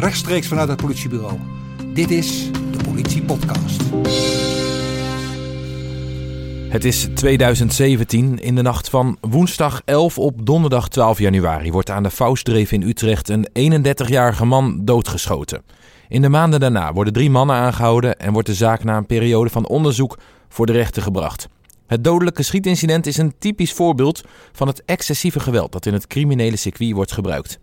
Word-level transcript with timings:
rechtstreeks 0.00 0.46
vanuit 0.46 0.68
het 0.68 0.80
politiebureau. 0.80 1.38
Dit 1.94 2.10
is 2.10 2.50
de 2.52 2.84
Politie 2.84 3.22
Podcast. 3.22 3.82
Het 6.68 6.84
is 6.84 7.08
2017. 7.14 8.38
In 8.38 8.54
de 8.54 8.62
nacht 8.62 8.88
van 8.88 9.16
woensdag 9.20 9.82
11 9.84 10.18
op 10.18 10.46
donderdag 10.46 10.88
12 10.88 11.18
januari 11.18 11.72
wordt 11.72 11.90
aan 11.90 12.02
de 12.02 12.10
Faustdreef 12.10 12.72
in 12.72 12.82
Utrecht 12.82 13.28
een 13.28 13.48
31-jarige 13.58 14.44
man 14.44 14.84
doodgeschoten. 14.84 15.62
In 16.08 16.22
de 16.22 16.28
maanden 16.28 16.60
daarna 16.60 16.92
worden 16.92 17.12
drie 17.12 17.30
mannen 17.30 17.56
aangehouden 17.56 18.18
en 18.18 18.32
wordt 18.32 18.48
de 18.48 18.54
zaak 18.54 18.84
na 18.84 18.96
een 18.96 19.06
periode 19.06 19.50
van 19.50 19.68
onderzoek 19.68 20.18
voor 20.48 20.66
de 20.66 20.72
rechter 20.72 21.02
gebracht. 21.02 21.48
Het 21.86 22.04
dodelijke 22.04 22.42
schietincident 22.42 23.06
is 23.06 23.16
een 23.16 23.34
typisch 23.38 23.72
voorbeeld 23.72 24.22
van 24.52 24.66
het 24.66 24.82
excessieve 24.84 25.40
geweld 25.40 25.72
dat 25.72 25.86
in 25.86 25.92
het 25.92 26.06
criminele 26.06 26.56
circuit 26.56 26.92
wordt 26.92 27.12
gebruikt. 27.12 27.58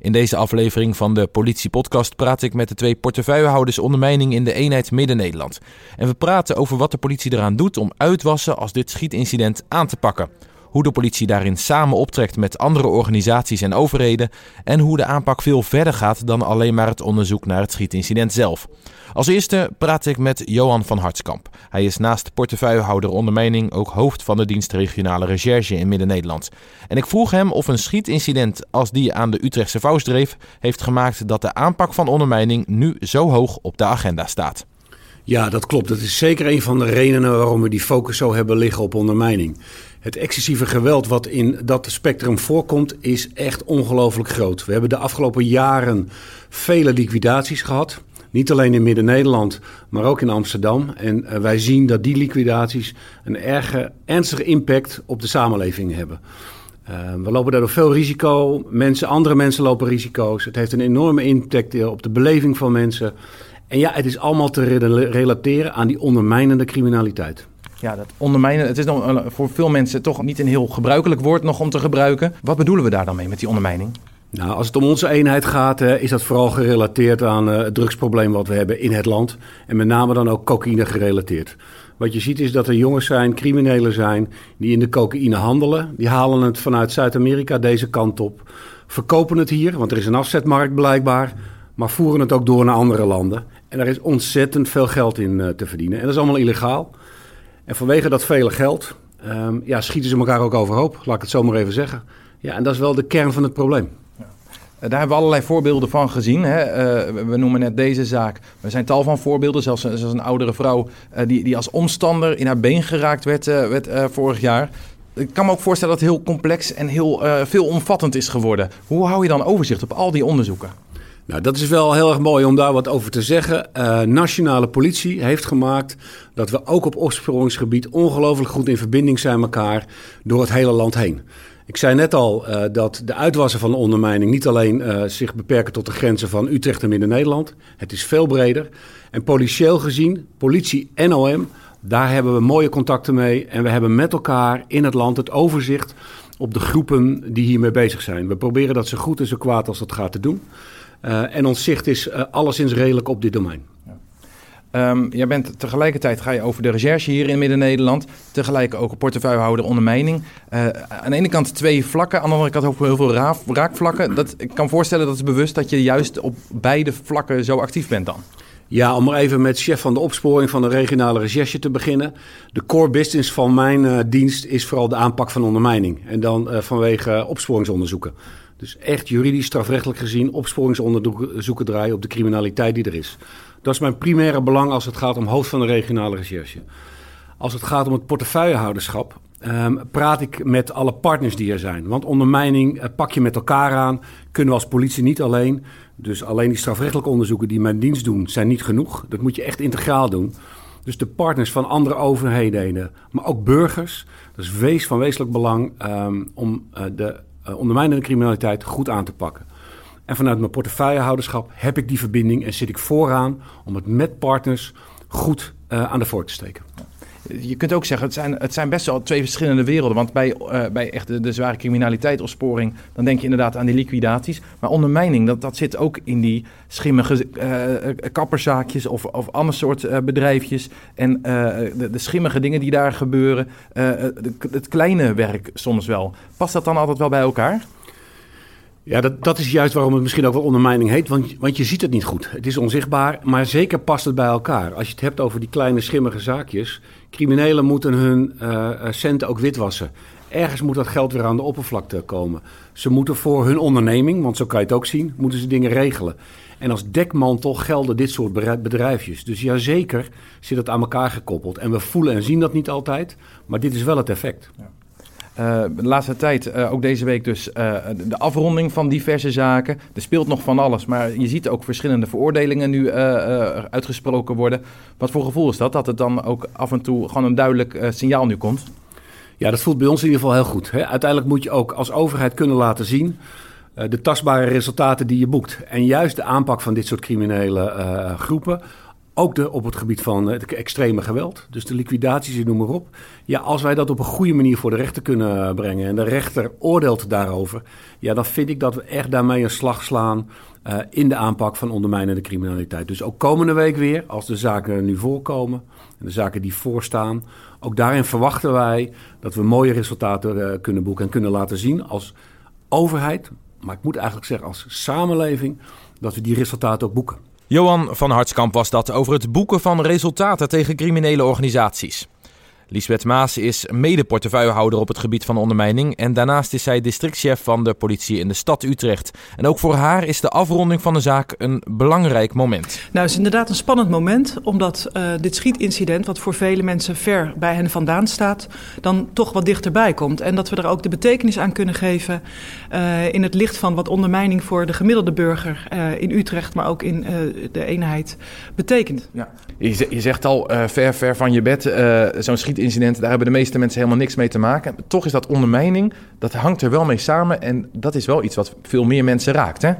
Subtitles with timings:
[0.00, 4.52] In deze aflevering van de Politie-podcast praat ik met de twee portefeuillehouders ondermijning in de
[4.52, 5.58] eenheid Midden-Nederland.
[5.96, 9.86] En we praten over wat de politie eraan doet om uitwassen als dit schietincident aan
[9.86, 10.28] te pakken
[10.70, 14.28] hoe de politie daarin samen optrekt met andere organisaties en overheden
[14.64, 18.32] en hoe de aanpak veel verder gaat dan alleen maar het onderzoek naar het schietincident
[18.32, 18.68] zelf.
[19.12, 21.48] Als eerste praat ik met Johan van Hartskamp.
[21.68, 26.48] Hij is naast portefeuillehouder ondermijning ook hoofd van de dienst regionale recherche in Midden-Nederland.
[26.88, 31.28] En ik vroeg hem of een schietincident als die aan de Utrechtse Vouwsdreef heeft gemaakt
[31.28, 34.66] dat de aanpak van ondermijning nu zo hoog op de agenda staat.
[35.28, 35.88] Ja, dat klopt.
[35.88, 38.94] Dat is zeker een van de redenen waarom we die focus zo hebben liggen op
[38.94, 39.58] ondermijning.
[40.00, 44.64] Het excessieve geweld wat in dat spectrum voorkomt is echt ongelooflijk groot.
[44.64, 46.08] We hebben de afgelopen jaren
[46.48, 48.02] vele liquidaties gehad.
[48.30, 50.90] Niet alleen in Midden-Nederland, maar ook in Amsterdam.
[50.96, 56.20] En eh, wij zien dat die liquidaties een erge, ernstige impact op de samenleving hebben.
[56.90, 58.62] Uh, we lopen daardoor veel risico.
[58.68, 60.44] Mensen, andere mensen lopen risico's.
[60.44, 63.14] Het heeft een enorme impact op de beleving van mensen.
[63.68, 64.62] En ja, het is allemaal te
[65.10, 67.46] relateren aan die ondermijnende criminaliteit.
[67.80, 71.42] Ja, dat ondermijnen, het is nog voor veel mensen toch niet een heel gebruikelijk woord
[71.42, 72.34] nog om te gebruiken.
[72.42, 73.90] Wat bedoelen we daar dan mee met die ondermijning?
[74.30, 78.32] Nou, als het om onze eenheid gaat, is dat vooral gerelateerd aan uh, het drugsprobleem
[78.32, 79.36] wat we hebben in het land.
[79.66, 81.56] En met name dan ook cocaïne gerelateerd.
[81.96, 85.94] Wat je ziet is dat er jongens zijn, criminelen zijn, die in de cocaïne handelen.
[85.96, 88.50] Die halen het vanuit Zuid-Amerika deze kant op.
[88.86, 91.32] Verkopen het hier, want er is een afzetmarkt blijkbaar.
[91.74, 93.44] Maar voeren het ook door naar andere landen.
[93.68, 95.98] En daar is ontzettend veel geld in uh, te verdienen.
[95.98, 96.90] En dat is allemaal illegaal.
[97.64, 98.94] En vanwege dat vele geld
[99.26, 102.02] um, ja, schieten ze elkaar ook overhoop, laat ik het zo maar even zeggen.
[102.38, 103.88] Ja, en dat is wel de kern van het probleem.
[104.78, 106.42] Eh, daar hebben we allerlei voorbeelden van gezien.
[106.42, 106.64] Hè?
[106.66, 108.40] Uh, we noemen net deze zaak.
[108.60, 109.62] Er zijn tal van voorbeelden.
[109.62, 110.88] Zelfs, een oudere vrouw
[111.26, 114.70] die, die als omstander in haar been geraakt werd, werd vorig jaar.
[115.14, 118.70] Ik kan me ook voorstellen dat het heel complex en heel veelomvattend is geworden.
[118.86, 120.68] Hoe hou je dan overzicht op al die onderzoeken?
[121.28, 123.68] Nou, dat is wel heel erg mooi om daar wat over te zeggen.
[123.76, 125.96] Uh, nationale politie heeft gemaakt
[126.34, 129.86] dat we ook op opsporingsgebied ongelooflijk goed in verbinding zijn met elkaar
[130.24, 131.20] door het hele land heen.
[131.66, 135.34] Ik zei net al uh, dat de uitwassen van de ondermijning niet alleen uh, zich
[135.34, 137.54] beperken tot de grenzen van Utrecht en Midden-Nederland.
[137.76, 138.68] Het is veel breder.
[139.10, 141.48] En politieel gezien, politie en OM,
[141.80, 143.46] daar hebben we mooie contacten mee.
[143.46, 145.94] En we hebben met elkaar in het land het overzicht
[146.38, 148.28] op de groepen die hiermee bezig zijn.
[148.28, 150.40] We proberen dat zo goed en zo kwaad als dat gaat te doen.
[151.02, 153.62] Uh, en ons zicht is uh, alleszins redelijk op dit domein.
[153.86, 154.90] Ja.
[154.90, 158.06] Um, jij bent tegelijkertijd ga je over de recherche hier in Midden-Nederland.
[158.32, 160.22] Tegelijk ook portefeuillehouder ondermijning.
[160.50, 163.42] Uh, aan de ene kant twee vlakken, aan de andere kant ook heel veel raaf,
[163.46, 164.14] raakvlakken.
[164.14, 167.88] Dat, ik kan voorstellen dat het bewust dat je juist op beide vlakken zo actief
[167.88, 168.20] bent dan.
[168.66, 172.14] Ja, om maar even met chef van de opsporing van de regionale recherche te beginnen.
[172.52, 176.00] De core business van mijn dienst is vooral de aanpak van ondermijning.
[176.06, 178.12] En dan vanwege opsporingsonderzoeken.
[178.58, 183.18] Dus echt juridisch, strafrechtelijk gezien opsporingsonderzoeken draaien op de criminaliteit die er is.
[183.62, 186.62] Dat is mijn primaire belang als het gaat om hoofd van de regionale recherche.
[187.36, 191.86] Als het gaat om het portefeuillehouderschap, um, praat ik met alle partners die er zijn.
[191.86, 195.64] Want ondermijning uh, pak je met elkaar aan, kunnen we als politie niet alleen.
[195.96, 199.04] Dus alleen die strafrechtelijke onderzoeken die mijn dienst doen, zijn niet genoeg.
[199.08, 200.34] Dat moet je echt integraal doen.
[200.84, 204.06] Dus de partners van andere overheden, maar ook burgers.
[204.36, 207.20] Dat is wees van wezenlijk belang um, om uh, de
[207.56, 209.46] ondermijnende criminaliteit goed aan te pakken.
[210.04, 214.18] En vanuit mijn portefeuillehouderschap heb ik die verbinding en zit ik vooraan om het met
[214.18, 214.72] partners
[215.08, 216.64] goed uh, aan de voor te steken.
[217.40, 219.96] Je kunt ook zeggen, het zijn, het zijn best wel twee verschillende werelden.
[219.96, 223.66] Want bij, uh, bij echt de, zware criminaliteit of sporing, dan denk je inderdaad aan
[223.66, 224.40] die liquidaties.
[224.58, 230.04] Maar ondermijning, dat, dat zit ook in die schimmige uh, kapperszaakjes of, of ander soort
[230.04, 230.68] bedrijfjes.
[230.94, 233.48] En de, de, schimmige dingen die daar gebeuren.
[234.50, 236.14] Het kleine werk soms wel.
[236.36, 237.64] Past dat dan altijd wel bij elkaar?
[238.88, 241.08] Ja, dat, dat is juist waarom het misschien ook wel ondermijning heet.
[241.08, 242.30] Want, want je ziet het niet goed.
[242.30, 244.74] Het is onzichtbaar, maar zeker past het bij elkaar.
[244.74, 246.80] Als je het hebt over die kleine schimmige zaakjes.
[247.10, 249.90] Criminelen moeten hun uh, centen ook witwassen.
[250.28, 252.42] Ergens moet dat geld weer aan de oppervlakte komen.
[252.72, 255.70] Ze moeten voor hun onderneming, want zo kan je het ook zien, moeten ze dingen
[255.70, 256.16] regelen.
[256.58, 258.32] En als dekmantel gelden dit soort
[258.62, 259.24] bedrijfjes.
[259.24, 260.08] Dus ja, zeker
[260.40, 261.58] zit het aan elkaar gekoppeld.
[261.58, 264.50] En we voelen en zien dat niet altijd, maar dit is wel het effect.
[264.56, 264.70] Ja.
[265.76, 267.50] De laatste tijd, ook deze week dus,
[267.94, 269.80] de afronding van diverse zaken.
[269.94, 272.90] Er speelt nog van alles, maar je ziet ook verschillende veroordelingen nu
[273.70, 274.62] uitgesproken worden.
[274.96, 275.72] Wat voor gevoel is dat?
[275.72, 278.64] Dat het dan ook af en toe gewoon een duidelijk signaal nu komt?
[279.36, 280.70] Ja, dat voelt bij ons in ieder geval heel goed.
[280.70, 280.86] Hè?
[280.86, 283.18] Uiteindelijk moet je ook als overheid kunnen laten zien
[283.88, 285.58] de tastbare resultaten die je boekt.
[285.68, 287.74] En juist de aanpak van dit soort criminele
[288.18, 288.60] groepen
[289.18, 291.46] ook de, op het gebied van het extreme geweld.
[291.50, 292.88] Dus de liquidaties, noem maar op.
[293.24, 295.86] Ja, als wij dat op een goede manier voor de rechter kunnen brengen.
[295.86, 297.62] en de rechter oordeelt daarover.
[297.98, 300.30] ja, dan vind ik dat we echt daarmee een slag slaan.
[300.66, 302.88] Uh, in de aanpak van ondermijnende criminaliteit.
[302.88, 305.62] Dus ook komende week weer, als de zaken nu voorkomen.
[305.98, 307.24] en de zaken die voorstaan.
[307.60, 311.04] ook daarin verwachten wij dat we mooie resultaten kunnen boeken.
[311.04, 312.14] en kunnen laten zien als
[312.68, 313.30] overheid.
[313.60, 315.58] maar ik moet eigenlijk zeggen als samenleving.
[316.00, 317.27] dat we die resultaten ook boeken.
[317.50, 322.08] Johan van Hartskamp was dat over het boeken van resultaten tegen criminele organisaties.
[322.70, 327.64] Lisbeth Maas is mede-portefeuillehouder op het gebied van ondermijning en daarnaast is zij districtchef van
[327.64, 329.10] de politie in de stad Utrecht.
[329.36, 332.66] En ook voor haar is de afronding van de zaak een belangrijk moment.
[332.66, 336.96] Nou, het is inderdaad een spannend moment, omdat uh, dit schietincident, wat voor vele mensen
[336.96, 338.46] ver bij hen vandaan staat,
[338.80, 340.20] dan toch wat dichterbij komt.
[340.20, 342.22] En dat we er ook de betekenis aan kunnen geven
[342.72, 346.66] uh, in het licht van wat ondermijning voor de gemiddelde burger uh, in Utrecht, maar
[346.66, 347.06] ook in
[347.52, 348.16] de eenheid
[348.54, 349.08] betekent.
[349.12, 349.28] Ja.
[349.58, 351.62] Je, je zegt al ver, ver van je bed,
[352.18, 352.57] zo'n schiet
[353.00, 354.74] daar hebben de meeste mensen helemaal niks mee te maken.
[354.86, 358.34] Toch is dat ondermijning, dat hangt er wel mee samen en dat is wel iets
[358.36, 359.72] wat veel meer mensen raakt, hè?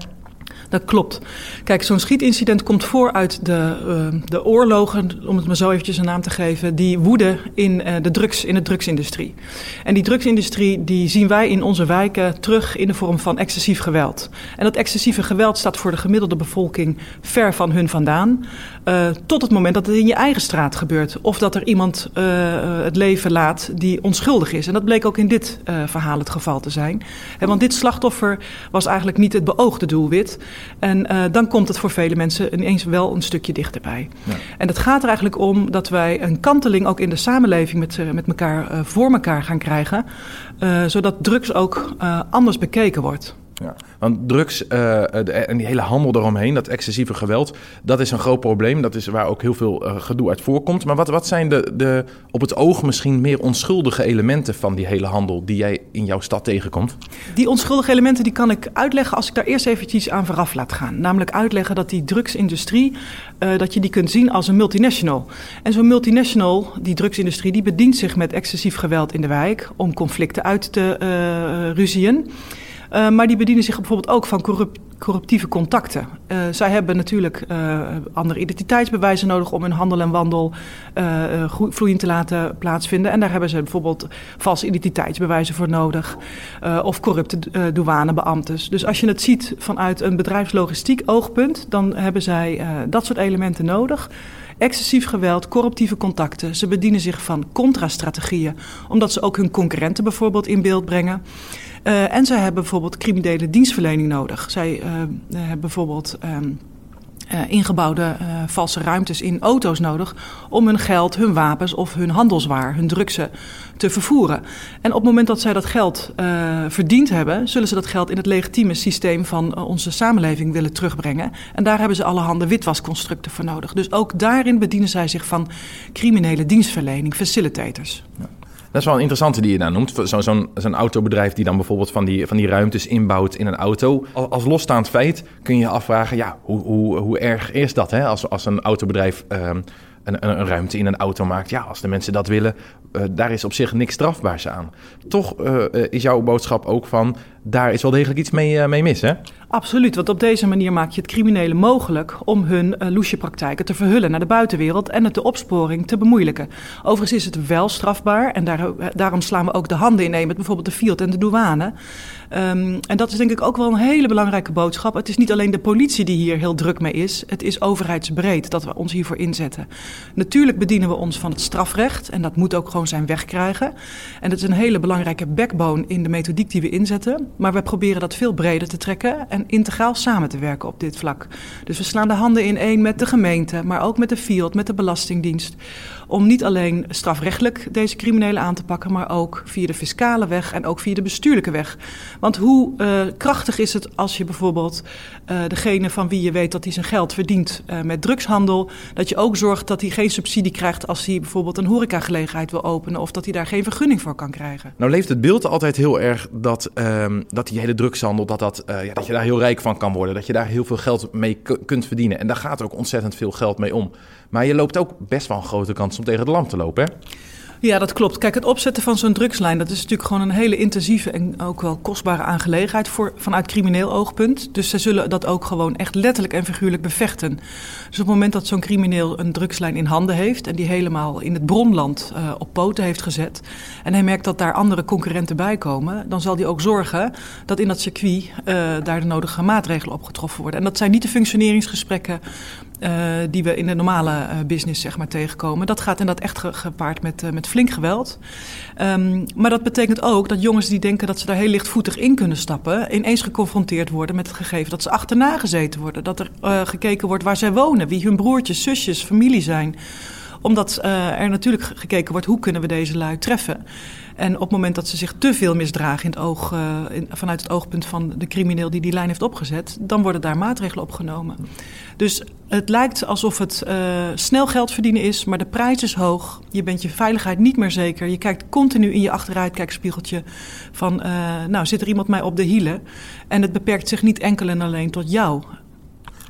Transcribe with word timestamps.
Dat 0.69 0.85
klopt. 0.85 1.21
Kijk, 1.65 1.83
zo'n 1.83 1.99
schietincident 1.99 2.63
komt 2.63 2.85
voor 2.85 3.13
uit 3.13 3.47
de, 3.47 3.77
uh, 4.13 4.21
de 4.25 4.45
oorlogen, 4.45 5.11
om 5.27 5.37
het 5.37 5.47
maar 5.47 5.57
zo 5.57 5.71
eventjes 5.71 5.97
een 5.97 6.05
naam 6.05 6.21
te 6.21 6.31
geven, 6.31 6.75
die 6.75 6.99
woeden 6.99 7.39
in, 7.55 7.83
uh, 7.87 7.95
de 8.03 8.11
drugs, 8.11 8.45
in 8.45 8.55
de 8.55 8.63
drugsindustrie. 8.63 9.35
En 9.85 9.95
die 9.95 10.03
drugsindustrie 10.03 10.85
die 10.85 11.09
zien 11.09 11.29
wij 11.29 11.49
in 11.49 11.63
onze 11.63 11.87
wijken 11.87 12.41
terug 12.41 12.77
in 12.77 12.87
de 12.87 12.95
vorm 12.95 13.19
van 13.19 13.39
excessief 13.39 13.81
geweld. 13.81 14.31
En 14.57 14.65
dat 14.65 14.77
excessieve 14.77 15.23
geweld 15.23 15.59
staat 15.59 15.77
voor 15.77 15.91
de 15.91 15.97
gemiddelde 15.97 16.37
bevolking 16.37 16.99
ver 17.21 17.55
van 17.55 17.73
hun 17.73 17.89
vandaan. 17.89 18.45
Uh, 18.85 19.09
tot 19.27 19.43
het 19.43 19.51
moment 19.51 19.75
dat 19.75 19.87
het 19.87 19.97
in 19.97 20.07
je 20.07 20.15
eigen 20.15 20.41
straat 20.43 20.77
gebeurt. 20.77 21.19
Of 21.21 21.39
dat 21.39 21.55
er 21.55 21.67
iemand 21.67 22.11
het 22.83 22.97
leven 22.97 23.33
laat 23.33 23.71
die 23.75 24.03
onschuldig 24.03 24.53
is. 24.53 24.67
En 24.67 24.73
dat 24.73 24.85
bleek 24.85 25.05
ook 25.05 25.19
in 25.19 25.29
dit 25.29 25.61
verhaal 25.87 26.19
het 26.19 26.31
geval 26.31 26.61
te 26.61 26.71
zijn. 26.71 27.03
En 27.39 27.49
want 27.49 27.61
dit 27.61 27.75
slachtoffer 27.75 28.39
was 28.71 28.87
eigenlijk 28.87 29.19
niet 29.19 29.33
het 29.33 29.45
beoogde 29.45 29.87
doelwit. 29.87 30.39
En 30.79 31.13
uh, 31.13 31.25
dan 31.33 31.49
komt 31.49 31.69
het 31.69 31.79
voor 31.79 31.91
vele 31.91 32.17
mensen 32.17 32.55
ineens 32.55 32.85
wel 32.85 33.15
een 33.15 33.23
stukje 33.23 33.53
dichterbij. 33.53 34.09
Ja. 34.25 34.35
En 34.59 34.69
het 34.69 34.79
gaat 34.79 35.01
er 35.01 35.07
eigenlijk 35.07 35.39
om 35.39 35.71
dat 35.71 35.89
wij 35.89 36.23
een 36.23 36.41
kanteling 36.41 36.87
ook 36.87 37.01
in 37.01 37.11
de 37.11 37.17
samenleving 37.17 37.79
met, 37.79 37.97
uh, 37.97 38.11
met 38.11 38.27
elkaar 38.27 38.73
uh, 38.73 38.81
voor 38.85 39.13
elkaar 39.13 39.43
gaan 39.43 39.59
krijgen. 39.59 40.05
zodat 40.87 41.15
drugs 41.21 41.55
ook 41.55 41.97
anders 42.31 42.59
bekeken 42.59 43.03
wordt. 43.03 43.37
Ja, 43.61 43.77
want 43.99 44.29
drugs 44.29 44.65
uh, 44.69 45.49
en 45.49 45.57
die 45.57 45.67
hele 45.67 45.81
handel 45.81 46.15
eromheen, 46.15 46.55
dat 46.55 46.69
excessieve 46.69 47.15
geweld, 47.15 47.57
dat 47.83 48.01
is 48.01 48.11
een 48.11 48.19
groot 48.19 48.41
probleem. 48.41 48.83
Dat 48.83 48.95
is 48.95 49.07
waar 49.07 49.27
ook 49.27 49.43
heel 49.43 49.55
veel 49.55 49.87
uh, 49.87 50.01
gedoe 50.01 50.29
uit 50.29 50.41
voorkomt. 50.41 50.85
Maar 50.85 50.97
wat, 50.97 51.09
wat 51.09 51.27
zijn 51.27 51.49
de, 51.49 51.73
de 51.75 52.05
op 52.31 52.41
het 52.41 52.57
oog 52.57 52.83
misschien 52.83 53.21
meer 53.21 53.41
onschuldige 53.41 54.05
elementen 54.05 54.55
van 54.55 54.75
die 54.75 54.87
hele 54.87 55.07
handel 55.07 55.45
die 55.45 55.57
jij 55.57 55.79
in 55.93 56.05
jouw 56.05 56.21
stad 56.21 56.45
tegenkomt? 56.45 56.97
Die 57.35 57.49
onschuldige 57.49 57.91
elementen 57.91 58.25
die 58.25 58.33
kan 58.33 58.51
ik 58.51 58.69
uitleggen 58.73 59.17
als 59.17 59.29
ik 59.29 59.35
daar 59.35 59.45
eerst 59.45 59.67
eventjes 59.67 60.11
aan 60.11 60.27
vooraf 60.27 60.55
laat 60.55 60.73
gaan. 60.73 61.01
Namelijk 61.01 61.31
uitleggen 61.31 61.75
dat 61.75 61.91
die 61.91 62.05
drugsindustrie, 62.05 62.97
dat 63.39 63.75
je 63.75 63.81
die 63.81 63.91
kunt 63.91 64.11
zien 64.11 64.31
als 64.31 64.49
een 64.49 64.57
multinational. 64.57 65.27
En 65.63 65.73
zo'n 65.73 65.87
multinational, 65.87 66.73
die 66.81 66.95
drugsindustrie, 66.95 67.53
die 67.53 67.63
bedient 67.63 67.97
zich 67.97 68.17
met 68.17 68.33
excessief 68.33 68.77
geweld 68.77 69.15
in 69.15 69.21
de 69.21 69.27
wijk 69.27 69.71
om 69.77 69.95
conflicten 69.95 70.43
uit 70.45 70.73
te 70.73 71.73
ruzien. 71.75 72.31
Uh, 72.93 73.09
maar 73.09 73.27
die 73.27 73.37
bedienen 73.37 73.65
zich 73.65 73.77
bijvoorbeeld 73.77 74.17
ook 74.17 74.27
van 74.27 74.41
corrupt, 74.41 74.79
corruptieve 74.99 75.49
contacten. 75.49 76.09
Uh, 76.29 76.39
zij 76.51 76.71
hebben 76.71 76.97
natuurlijk 76.97 77.45
uh, 77.51 77.81
andere 78.13 78.41
identiteitsbewijzen 78.41 79.29
nodig 79.29 79.53
om 79.53 79.63
hun 79.63 79.73
handel 79.73 80.01
en 80.01 80.11
wandel 80.11 80.53
vloeiend 81.51 82.01
te 82.01 82.07
laten 82.07 82.57
plaatsvinden. 82.59 83.11
En 83.11 83.21
daar 83.21 83.31
hebben 83.31 83.49
ze 83.49 83.63
bijvoorbeeld 83.63 84.07
valse 84.37 84.67
identiteitsbewijzen 84.67 85.55
voor 85.55 85.69
nodig. 85.69 86.17
of 86.83 87.01
corrupte 87.01 87.39
douanebeambtes. 87.73 88.69
Dus 88.69 88.87
als 88.87 89.01
je 89.01 89.07
het 89.07 89.21
ziet 89.21 89.55
vanuit 89.59 90.01
een 90.01 90.17
bedrijfslogistiek 90.17 91.03
oogpunt, 91.05 91.67
dan 91.69 91.97
hebben 91.97 92.23
zij 92.23 92.67
dat 92.89 93.07
soort 93.07 93.19
elementen 93.19 93.65
nodig 93.65 94.11
excessief 94.59 95.07
geweld, 95.07 95.49
corruptieve 95.49 95.97
contacten. 95.97 96.57
Ze 96.57 96.67
bedienen 96.67 97.01
zich 97.01 97.23
van 97.23 97.45
contrastrategieën, 97.53 98.57
omdat 98.89 99.13
ze 99.13 99.23
ook 99.23 99.37
hun 99.37 99.51
concurrenten 99.51 100.05
bijvoorbeeld 100.05 100.47
in 100.47 100.63
beeld 100.63 100.85
brengen. 100.85 101.23
Uh, 101.85 102.15
en 102.15 102.27
zij 102.27 102.37
hebben 102.37 102.63
bijvoorbeeld 102.63 102.97
criminele 102.97 103.51
dienstverlening 103.51 104.09
nodig. 104.09 104.51
Zij 104.51 104.83
uh, 104.83 104.85
hebben 105.35 105.61
bijvoorbeeld. 105.61 106.19
Um, 106.25 106.59
uh, 107.33 107.41
ingebouwde 107.49 108.17
uh, 108.21 108.27
valse 108.47 108.81
ruimtes 108.81 109.21
in 109.21 109.41
auto's 109.41 109.81
nodig 109.81 110.17
om 110.49 110.67
hun 110.67 110.79
geld, 110.79 111.17
hun 111.17 111.33
wapens 111.33 111.75
of 111.75 111.95
hun 111.95 112.11
handelswaar, 112.11 112.75
hun 112.75 112.87
drugsen 112.87 113.31
te 113.77 113.91
vervoeren. 113.91 114.43
En 114.81 114.91
op 114.91 114.97
het 114.97 115.05
moment 115.05 115.27
dat 115.27 115.41
zij 115.41 115.53
dat 115.53 115.65
geld 115.65 116.13
uh, 116.17 116.65
verdiend 116.69 117.09
hebben, 117.09 117.49
zullen 117.49 117.69
ze 117.69 117.75
dat 117.75 117.87
geld 117.87 118.11
in 118.11 118.17
het 118.17 118.27
legitieme 118.27 118.75
systeem 118.75 119.25
van 119.25 119.57
onze 119.57 119.91
samenleving 119.91 120.53
willen 120.53 120.73
terugbrengen. 120.73 121.33
En 121.55 121.65
daar 121.65 121.79
hebben 121.79 121.97
ze 121.97 122.05
allerhande 122.05 122.47
witwasconstructen 122.47 123.31
voor 123.31 123.45
nodig. 123.45 123.73
Dus 123.73 123.93
ook 123.93 124.19
daarin 124.19 124.59
bedienen 124.59 124.89
zij 124.89 125.09
zich 125.09 125.27
van 125.27 125.49
criminele 125.93 126.47
dienstverlening, 126.47 127.15
facilitators. 127.15 128.03
Dat 128.79 128.87
is 128.87 128.93
wel 128.93 129.03
een 129.03 129.09
interessante 129.09 129.49
die 129.49 129.53
je 129.53 129.65
daar 129.65 129.73
noemt. 129.73 129.93
Zo'n 130.05 130.23
zo 130.23 130.47
zo'n 130.55 130.75
autobedrijf 130.75 131.33
die 131.33 131.45
dan 131.45 131.57
bijvoorbeeld 131.57 131.91
van 131.91 132.05
die, 132.05 132.27
van 132.27 132.37
die 132.37 132.47
ruimtes 132.47 132.87
inbouwt 132.87 133.35
in 133.35 133.47
een 133.47 133.57
auto. 133.57 134.05
Als 134.13 134.45
losstaand 134.45 134.89
feit 134.89 135.25
kun 135.43 135.55
je 135.55 135.61
je 135.61 135.69
afvragen, 135.69 136.17
ja, 136.17 136.39
hoe, 136.43 136.61
hoe, 136.61 136.99
hoe 136.99 137.19
erg 137.19 137.53
is 137.53 137.75
dat 137.75 137.91
hè? 137.91 138.07
Als, 138.07 138.29
als 138.29 138.47
een 138.47 138.61
autobedrijf 138.61 139.25
um, 139.29 139.65
een, 140.09 140.41
een, 140.41 140.47
ruimte 140.47 140.79
in 140.79 140.87
een 140.87 140.97
auto 140.97 141.25
maakt. 141.25 141.51
Ja, 141.51 141.61
als 141.61 141.81
de 141.81 141.89
mensen 141.89 142.13
dat 142.13 142.27
willen, 142.27 142.55
uh, 142.93 143.03
daar 143.11 143.31
is 143.31 143.45
op 143.45 143.53
zich 143.53 143.73
niks 143.73 143.95
strafbaars 143.95 144.49
aan. 144.49 144.71
Toch 145.09 145.41
uh, 145.41 145.65
is 145.91 146.03
jouw 146.03 146.21
boodschap 146.21 146.65
ook 146.65 146.87
van, 146.87 147.17
daar 147.43 147.73
is 147.73 147.83
wel 147.83 147.91
degelijk 147.91 148.19
iets 148.19 148.31
mee, 148.31 148.69
mee 148.69 148.83
mis, 148.83 149.01
hè? 149.01 149.13
Absoluut, 149.49 149.95
want 149.95 150.09
op 150.09 150.21
deze 150.21 150.47
manier 150.47 150.73
maak 150.73 150.91
je 150.91 151.01
het 151.01 151.11
criminelen 151.11 151.57
mogelijk 151.57 152.17
om 152.25 152.45
hun 152.45 152.75
uh, 152.79 152.89
loesjepraktijken 152.89 153.65
te 153.65 153.75
verhullen 153.75 154.11
naar 154.11 154.21
de 154.21 154.27
buitenwereld 154.27 154.89
en 154.89 155.05
het 155.05 155.15
de 155.15 155.23
opsporing 155.23 155.87
te 155.87 155.99
bemoeilijken. 155.99 156.49
Overigens 156.83 157.13
is 157.13 157.25
het 157.25 157.47
wel 157.47 157.69
strafbaar 157.69 158.31
en 158.31 158.45
daar, 158.45 158.71
daarom 158.95 159.21
slaan 159.21 159.45
we 159.45 159.55
ook 159.55 159.69
de 159.69 159.75
handen 159.75 160.05
in 160.05 160.15
een 160.15 160.27
met 160.27 160.37
bijvoorbeeld 160.37 160.67
de 160.67 160.73
field 160.73 161.01
en 161.01 161.11
de 161.11 161.19
douane. 161.19 161.73
Um, 162.31 162.81
en 162.89 162.97
dat 162.97 163.11
is 163.11 163.17
denk 163.19 163.31
ik 163.31 163.43
ook 163.43 163.57
wel 163.57 163.73
een 163.73 163.79
hele 163.79 164.09
belangrijke 164.09 164.53
boodschap. 164.53 164.95
Het 164.95 165.09
is 165.09 165.17
niet 165.17 165.33
alleen 165.33 165.51
de 165.51 165.59
politie 165.59 166.05
die 166.05 166.17
hier 166.17 166.39
heel 166.39 166.55
druk 166.55 166.81
mee 166.81 166.93
is, 166.93 167.25
het 167.27 167.43
is 167.43 167.61
overheidsbreed 167.61 168.51
dat 168.51 168.65
we 168.65 168.75
ons 168.75 168.93
hiervoor 168.93 169.17
inzetten. 169.17 169.69
Natuurlijk 170.15 170.59
bedienen 170.59 170.89
we 170.89 170.95
ons 170.95 171.19
van 171.19 171.31
het 171.31 171.41
strafrecht 171.41 172.09
en 172.09 172.23
dat 172.23 172.37
moet 172.37 172.55
ook 172.55 172.69
gewoon 172.69 172.87
zijn 172.87 173.07
wegkrijgen. 173.07 173.73
En 174.21 174.31
dat 174.31 174.39
is 174.39 174.45
een 174.45 174.53
hele 174.53 174.81
belangrijke 174.81 175.27
backbone 175.27 175.85
in 175.87 176.03
de 176.03 176.09
methodiek 176.09 176.51
die 176.51 176.61
we 176.61 176.69
inzetten. 176.69 177.29
Maar 177.37 177.53
we 177.53 177.63
proberen 177.63 178.01
dat 178.01 178.15
veel 178.15 178.33
breder 178.33 178.69
te 178.69 178.77
trekken 178.77 179.31
en 179.31 179.45
integraal 179.47 179.95
samen 179.95 180.29
te 180.29 180.39
werken 180.39 180.69
op 180.69 180.81
dit 180.81 180.97
vlak. 180.97 181.27
Dus 181.65 181.79
we 181.79 181.85
slaan 181.85 182.09
de 182.09 182.15
handen 182.15 182.45
in 182.45 182.57
één 182.57 182.83
met 182.83 182.99
de 182.99 183.07
gemeente, 183.07 183.63
maar 183.65 183.83
ook 183.83 183.99
met 183.99 184.09
de 184.09 184.17
field, 184.17 184.55
met 184.55 184.67
de 184.67 184.75
Belastingdienst. 184.75 185.55
Om 186.11 186.27
niet 186.27 186.45
alleen 186.45 186.85
strafrechtelijk 186.89 187.69
deze 187.71 187.97
criminelen 187.97 188.43
aan 188.43 188.55
te 188.55 188.65
pakken, 188.65 188.93
maar 188.93 189.11
ook 189.11 189.43
via 189.45 189.67
de 189.67 189.75
fiscale 189.75 190.27
weg 190.27 190.53
en 190.53 190.67
ook 190.67 190.81
via 190.81 190.95
de 190.95 191.03
bestuurlijke 191.03 191.51
weg. 191.51 191.79
Want 192.21 192.37
hoe 192.37 192.73
uh, 192.77 193.01
krachtig 193.17 193.59
is 193.59 193.73
het 193.73 193.97
als 193.97 194.17
je 194.17 194.25
bijvoorbeeld 194.25 194.83
uh, 195.31 195.41
degene 195.47 195.91
van 195.91 196.09
wie 196.09 196.23
je 196.23 196.33
weet 196.33 196.53
dat 196.53 196.65
hij 196.65 196.73
zijn 196.73 196.85
geld 196.85 197.13
verdient 197.13 197.63
uh, 197.67 197.81
met 197.83 198.03
drugshandel, 198.03 198.71
dat 198.95 199.09
je 199.09 199.17
ook 199.17 199.37
zorgt 199.37 199.67
dat 199.67 199.81
hij 199.81 199.91
geen 199.91 200.11
subsidie 200.11 200.53
krijgt 200.53 200.87
als 200.87 201.07
hij 201.07 201.21
bijvoorbeeld 201.21 201.59
een 201.59 201.67
horecagelegenheid 201.67 202.51
wil 202.51 202.65
openen. 202.65 203.01
Of 203.01 203.11
dat 203.11 203.25
hij 203.25 203.33
daar 203.33 203.47
geen 203.47 203.63
vergunning 203.63 204.03
voor 204.03 204.15
kan 204.15 204.31
krijgen. 204.31 204.75
Nou 204.77 204.91
leeft 204.91 205.09
het 205.09 205.21
beeld 205.21 205.47
altijd 205.47 205.77
heel 205.77 206.01
erg 206.01 206.29
dat, 206.31 206.71
ehm, 206.75 207.23
dat 207.29 207.49
die 207.49 207.61
hele 207.61 207.75
drugshandel, 207.75 208.27
dat, 208.27 208.39
dat, 208.39 208.59
eh, 208.59 208.85
ja, 208.85 208.93
dat 208.93 209.07
je 209.07 209.13
daar 209.13 209.23
heel 209.23 209.39
rijk 209.39 209.61
van 209.61 209.77
kan 209.77 209.93
worden. 209.93 210.15
Dat 210.15 210.27
je 210.27 210.33
daar 210.33 210.47
heel 210.47 210.65
veel 210.65 210.77
geld 210.77 211.13
mee 211.13 211.39
kunt 211.67 211.87
verdienen. 211.87 212.19
En 212.19 212.27
daar 212.27 212.37
gaat 212.37 212.63
ook 212.63 212.75
ontzettend 212.75 213.15
veel 213.15 213.31
geld 213.31 213.59
mee 213.59 213.75
om. 213.75 213.91
Maar 214.29 214.47
je 214.47 214.55
loopt 214.55 214.77
ook 214.77 214.95
best 214.99 215.27
wel 215.27 215.37
een 215.37 215.43
grote 215.43 215.73
kans 215.73 215.99
om 215.99 216.05
tegen 216.05 216.21
het 216.21 216.29
lamp 216.29 216.49
te 216.49 216.57
lopen, 216.57 216.85
hè? 216.85 216.93
Ja, 217.61 217.79
dat 217.79 217.93
klopt. 217.93 218.19
Kijk, 218.19 218.35
het 218.35 218.45
opzetten 218.45 218.83
van 218.83 218.99
zo'n 218.99 219.13
drugslijn, 219.13 219.59
dat 219.59 219.71
is 219.71 219.77
natuurlijk 219.77 220.09
gewoon 220.09 220.23
een 220.23 220.35
hele 220.35 220.57
intensieve 220.57 221.11
en 221.11 221.41
ook 221.41 221.61
wel 221.61 221.77
kostbare 221.77 222.23
aangelegenheid 222.23 222.89
voor, 222.89 223.13
vanuit 223.17 223.47
crimineel 223.47 223.93
oogpunt. 223.93 224.55
Dus 224.55 224.69
ze 224.69 224.79
zullen 224.79 225.11
dat 225.11 225.27
ook 225.27 225.45
gewoon 225.45 225.77
echt 225.77 225.95
letterlijk 225.95 226.35
en 226.35 226.45
figuurlijk 226.45 226.83
bevechten. 226.83 227.35
Dus 227.89 228.01
op 228.01 228.07
het 228.07 228.07
moment 228.07 228.33
dat 228.33 228.47
zo'n 228.47 228.61
crimineel 228.61 229.19
een 229.19 229.33
drugslijn 229.33 229.77
in 229.77 229.85
handen 229.85 230.15
heeft 230.15 230.47
en 230.47 230.57
die 230.57 230.67
helemaal 230.67 231.21
in 231.21 231.35
het 231.35 231.47
bronland 231.47 232.13
uh, 232.17 232.35
op 232.39 232.49
poten 232.53 232.85
heeft 232.85 233.03
gezet, 233.03 233.41
en 233.85 233.93
hij 233.93 234.03
merkt 234.03 234.25
dat 234.25 234.39
daar 234.39 234.53
andere 234.53 234.85
concurrenten 234.85 235.37
bij 235.37 235.57
komen, 235.57 236.09
dan 236.09 236.21
zal 236.21 236.37
hij 236.37 236.47
ook 236.47 236.61
zorgen 236.61 237.13
dat 237.47 237.61
in 237.61 237.69
dat 237.69 237.81
circuit 237.81 238.25
uh, 238.25 238.55
daar 238.83 239.01
de 239.01 239.07
nodige 239.07 239.43
maatregelen 239.43 239.95
op 239.95 240.03
getroffen 240.03 240.43
worden. 240.43 240.61
En 240.61 240.67
dat 240.67 240.79
zijn 240.79 240.91
niet 240.91 241.03
de 241.03 241.09
functioneringsgesprekken 241.09 242.21
die 243.31 243.43
we 243.43 243.57
in 243.57 243.67
de 243.67 243.75
normale 243.75 244.11
uh, 244.11 244.29
business 244.47 244.81
zeg 244.81 244.97
maar, 244.97 245.09
tegenkomen. 245.09 245.67
Dat 245.67 245.81
gaat 245.81 246.01
inderdaad 246.01 246.25
echt 246.25 246.39
gepaard 246.57 247.03
met, 247.03 247.23
uh, 247.23 247.31
met 247.31 247.47
flink 247.47 247.71
geweld. 247.71 248.19
Um, 248.83 249.27
maar 249.35 249.51
dat 249.51 249.63
betekent 249.63 250.03
ook 250.03 250.29
dat 250.29 250.43
jongens 250.43 250.69
die 250.69 250.79
denken 250.79 251.07
dat 251.07 251.19
ze 251.19 251.27
daar 251.27 251.37
heel 251.37 251.49
lichtvoetig 251.49 251.97
in 251.97 252.15
kunnen 252.15 252.37
stappen... 252.37 252.95
ineens 252.95 253.23
geconfronteerd 253.23 253.91
worden 253.91 254.17
met 254.17 254.27
het 254.27 254.37
gegeven 254.37 254.71
dat 254.71 254.83
ze 254.83 254.91
achterna 254.91 255.39
gezeten 255.39 255.81
worden. 255.81 256.05
Dat 256.05 256.21
er 256.21 256.31
gekeken 256.67 257.09
wordt 257.09 257.25
waar 257.25 257.37
zij 257.37 257.53
wonen, 257.53 257.89
wie 257.89 258.03
hun 258.03 258.17
broertjes, 258.17 258.63
zusjes, 258.63 259.03
familie 259.03 259.43
zijn 259.43 259.77
omdat 260.41 260.81
uh, 260.85 261.21
er 261.21 261.29
natuurlijk 261.29 261.73
gekeken 261.75 262.13
wordt 262.13 262.27
hoe 262.27 262.39
kunnen 262.39 262.61
we 262.61 262.69
deze 262.69 262.99
lui 262.99 263.19
treffen. 263.19 263.67
En 264.17 264.35
op 264.35 264.41
het 264.41 264.51
moment 264.51 264.75
dat 264.75 264.89
ze 264.89 264.97
zich 264.97 265.15
te 265.19 265.35
veel 265.35 265.55
misdragen 265.55 266.05
in 266.05 266.11
het 266.11 266.19
oog, 266.19 266.55
in, 266.91 267.07
vanuit 267.11 267.43
het 267.43 267.51
oogpunt 267.51 267.85
van 267.85 268.13
de 268.17 268.27
crimineel 268.27 268.71
die 268.71 268.81
die 268.81 268.93
lijn 268.93 269.09
heeft 269.09 269.23
opgezet, 269.23 269.77
dan 269.81 270.03
worden 270.03 270.21
daar 270.21 270.39
maatregelen 270.39 270.85
opgenomen. 270.85 271.37
Dus 271.97 272.23
het 272.49 272.69
lijkt 272.69 273.07
alsof 273.07 273.39
het 273.39 273.63
uh, 273.69 273.75
snel 274.15 274.47
geld 274.47 274.71
verdienen 274.73 275.03
is, 275.03 275.25
maar 275.25 275.39
de 275.39 275.47
prijs 275.47 275.83
is 275.83 275.95
hoog. 275.95 276.41
Je 276.51 276.63
bent 276.63 276.83
je 276.83 276.89
veiligheid 276.89 277.39
niet 277.39 277.57
meer 277.57 277.71
zeker. 277.71 278.07
Je 278.07 278.19
kijkt 278.19 278.45
continu 278.49 278.93
in 278.93 279.01
je 279.01 279.11
achteruitkijkspiegeltje 279.11 280.23
van, 280.73 280.97
nou 281.49 281.67
zit 281.67 281.81
er 281.81 281.89
iemand 281.89 282.09
mij 282.09 282.23
op 282.23 282.37
de 282.37 282.43
hielen? 282.43 282.83
En 283.29 283.43
het 283.43 283.53
beperkt 283.53 283.89
zich 283.89 284.03
niet 284.03 284.19
enkel 284.19 284.49
en 284.49 284.61
alleen 284.61 284.91
tot 284.91 285.11
jou. 285.11 285.43